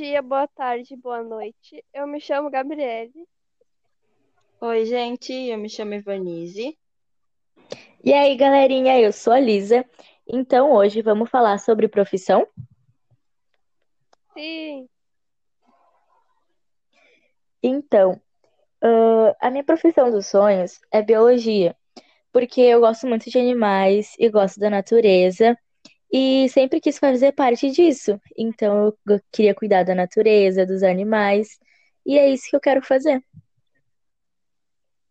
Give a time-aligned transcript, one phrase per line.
[0.00, 1.84] dia, boa tarde, boa noite.
[1.92, 3.28] Eu me chamo Gabriele.
[4.58, 6.74] Oi, gente, eu me chamo Ivanise.
[8.02, 9.84] E aí, galerinha, eu sou a Lisa.
[10.26, 12.46] Então, hoje vamos falar sobre profissão?
[14.32, 14.88] Sim,
[17.62, 18.18] Então,
[18.82, 21.76] ah, a minha profissão dos sonhos é biologia,
[22.32, 25.54] porque eu gosto muito de animais e gosto da natureza
[26.12, 28.20] e sempre quis fazer parte disso.
[28.36, 31.58] Então, eu queria cuidar da natureza, dos animais,
[32.06, 33.22] e é isso que eu quero fazer.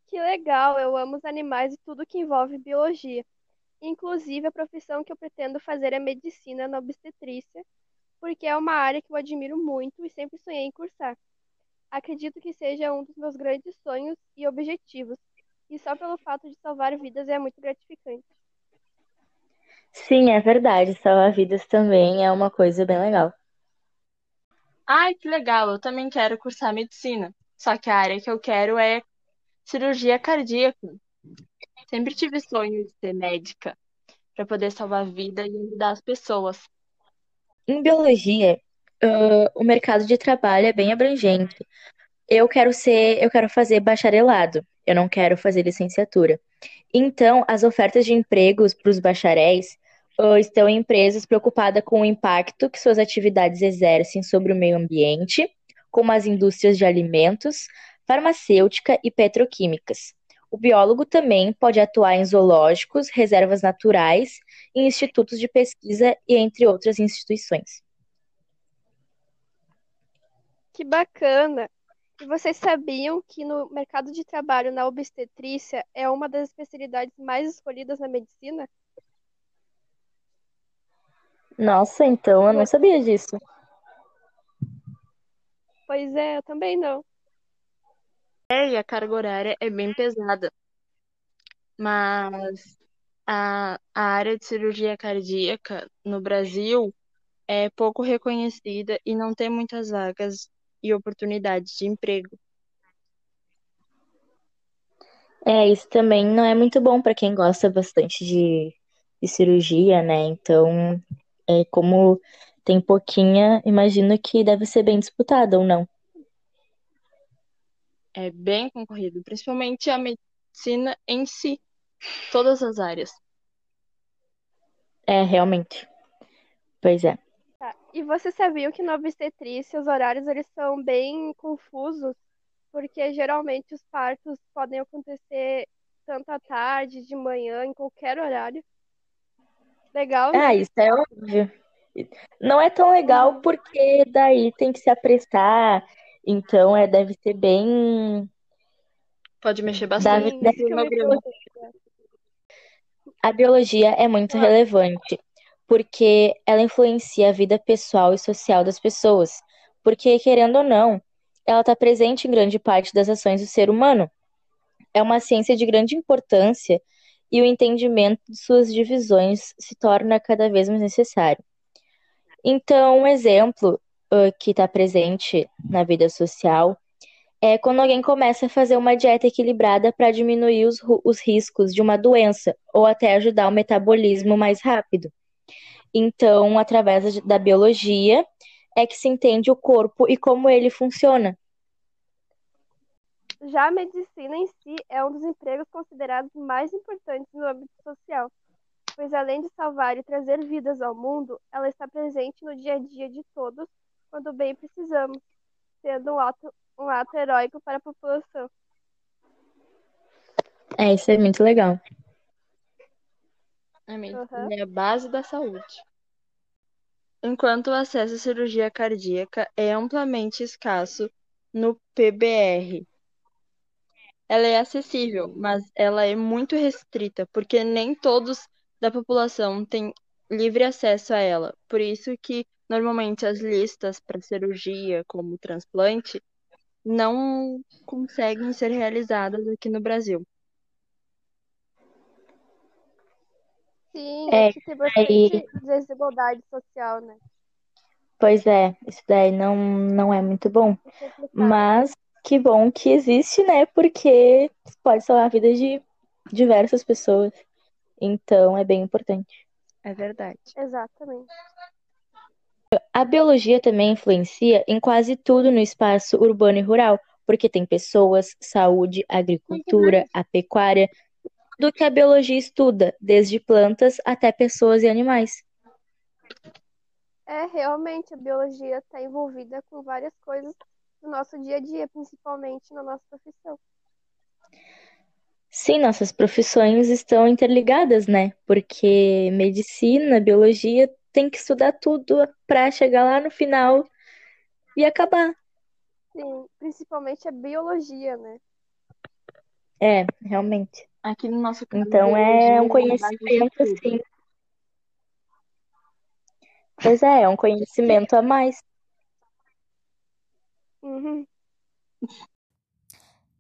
[0.08, 0.80] que legal.
[0.80, 3.26] Eu amo os animais e tudo que envolve biologia.
[3.82, 7.66] Inclusive, a profissão que eu pretendo fazer é medicina na obstetrícia,
[8.22, 11.18] porque é uma área que eu admiro muito e sempre sonhei em cursar.
[11.92, 15.18] Acredito que seja um dos meus grandes sonhos e objetivos,
[15.70, 18.26] e só pelo fato de salvar vidas é muito gratificante.
[19.92, 23.34] Sim, é verdade, salvar vidas também é uma coisa bem legal.
[24.88, 27.34] Ai, que legal, eu também quero cursar medicina.
[27.58, 29.02] Só que a área que eu quero é
[29.64, 30.96] cirurgia cardíaca.
[31.90, 33.78] Sempre tive sonho de ser médica,
[34.36, 36.64] para poder salvar vida e ajudar as pessoas.
[37.68, 38.60] Em biologia,
[39.04, 41.66] ah, o mercado de trabalho é bem abrangente.
[42.28, 44.66] Eu quero ser, eu quero fazer bacharelado.
[44.86, 46.40] Eu não quero fazer licenciatura.
[46.94, 49.78] Então, as ofertas de empregos para os bacharéis,
[50.40, 55.50] estão em empresas preocupadas com o impacto que suas atividades exercem sobre o meio ambiente,
[55.90, 57.68] como as indústrias de alimentos,
[58.06, 60.14] farmacêutica e petroquímicas.
[60.52, 64.40] O biólogo também pode atuar em zoológicos, reservas naturais,
[64.76, 67.84] em institutos de pesquisa e entre outras instituições.
[70.74, 71.70] Que bacana!
[72.22, 77.50] E vocês sabiam que no mercado de trabalho na obstetrícia é uma das especialidades mais
[77.56, 78.68] escolhidas na medicina?
[81.60, 83.38] Nossa, então eu não sabia disso.
[85.86, 87.04] Pois é, eu também não.
[88.50, 90.52] É, e a carga horária é bem pesada,
[91.78, 92.78] mas
[93.28, 96.96] a, a área de cirurgia cardíaca no Brasil
[97.46, 100.50] é pouco reconhecida e não tem muitas vagas
[100.82, 102.40] e oportunidades de emprego.
[105.46, 108.74] É, isso também não é muito bom para quem gosta bastante de,
[109.22, 110.24] de cirurgia, né?
[110.26, 111.02] Então,
[111.50, 112.22] é como
[112.64, 115.90] tem pouquinha, imagino que deve ser bem disputada ou não.
[118.14, 121.60] É bem concorrido, principalmente a medicina em si,
[122.32, 123.12] todas as áreas.
[125.08, 125.90] É, realmente.
[126.80, 127.18] Pois é.
[127.58, 127.76] Tá.
[127.94, 132.16] E você sabia que na obstetrícia os horários eles são bem confusos,
[132.72, 135.68] porque geralmente os partos podem acontecer
[136.06, 138.64] tanto à tarde, de manhã, em qualquer horário.
[139.94, 140.58] Legal, Ah, né?
[140.58, 141.52] isso é óbvio.
[142.40, 143.42] Não é tão legal Uhum.
[143.42, 145.86] porque daí tem que se apressar,
[146.26, 148.30] então é, deve ser bem.
[149.42, 151.22] Pode mexer Deve, bastante Sim, no me cronograma.
[151.22, 151.74] preocupo.
[153.22, 155.20] A biologia é muito Ah, relevante,
[155.68, 159.42] porque ela influencia a vida pessoal e social das pessoas.
[159.84, 161.02] Porque, querendo ou não,
[161.46, 164.10] ela está presente em grande parte das ações do ser humano.
[164.94, 166.82] É uma ciência de grande importância
[167.32, 171.44] e o entendimento de suas divisões se torna cada vez mais necessário.
[172.44, 173.80] Então, um exemplo,
[174.12, 176.78] ãh, que está presente na vida social
[177.42, 181.82] é quando alguém começa a fazer uma dieta equilibrada para diminuir os, os riscos de
[181.82, 185.10] uma doença ou até ajudar o metabolismo mais rápido.
[185.94, 188.26] Então, através da biologia,
[188.76, 191.38] é que se entende o corpo e como ele funciona.
[193.48, 198.32] Já a medicina em si é um dos empregos considerados mais importantes no âmbito social,
[198.96, 202.80] pois além de salvar e trazer vidas ao mundo, ela está presente no dia a
[202.80, 203.68] dia de todos
[204.12, 205.20] quando bem precisamos,
[205.82, 208.50] sendo um ato, um ato heróico para a população.
[210.78, 211.80] É, isso é muito legal.
[213.88, 214.50] A medicina Aham.
[214.52, 215.84] é a base da saúde.
[217.22, 221.12] Enquanto o acesso à cirurgia cardíaca é amplamente escasso
[221.54, 222.88] no PBR,
[224.30, 228.48] ela é acessível, mas ela é muito restrita, porque nem todos
[228.80, 229.94] da população têm
[230.32, 231.54] livre acesso a ela.
[231.68, 236.22] Por isso que normalmente as listas para cirurgia, como transplante,
[236.86, 240.24] não conseguem ser realizadas aqui no Brasil.
[243.92, 247.18] Sim, É, tem aí, bastante desigualdade social, né?
[248.20, 250.78] pois é, isso daí não, não é muito bom.
[250.86, 251.26] É.
[251.34, 251.92] Mas
[252.24, 253.66] que bom que existe, né?
[253.68, 254.52] Porque
[254.84, 255.82] pode salvar a vida de
[256.32, 257.34] diversas pessoas.
[258.00, 259.48] Então é bem importante.
[259.84, 260.40] É verdade.
[260.58, 261.28] Exatamente.
[262.94, 268.36] A biologia também influencia em quase tudo no espaço urbano e rural, porque tem pessoas,
[268.40, 270.88] saúde, agricultura, a pecuária,
[271.58, 275.44] tudo que a biologia estuda, desde plantas até pessoas e animais.
[277.26, 280.54] É, realmente, a biologia está envolvida com várias coisas
[281.02, 283.60] do nosso dia a dia, principalmente na nossa profissão.
[285.50, 288.34] Sim, nossas profissões estão interligadas, né?
[288.46, 293.84] Porque medicina, biologia, tem que estudar tudo para chegar lá no final
[294.78, 295.34] e acabar.
[296.12, 298.40] Sim, principalmente a biologia, né?
[299.82, 300.88] É, realmente.
[301.02, 304.00] Aqui no nosso caso, Então é um conhecimento, assim.
[306.82, 308.62] Pois é, é um conhecimento a mais.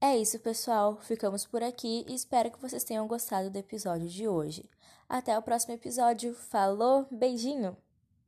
[0.01, 0.97] É isso, pessoal.
[1.01, 4.69] Ficamos por aqui e espero que vocês tenham gostado do episódio de hoje.
[5.09, 6.33] Até o próximo episódio.
[6.33, 7.77] Falou, beijinho!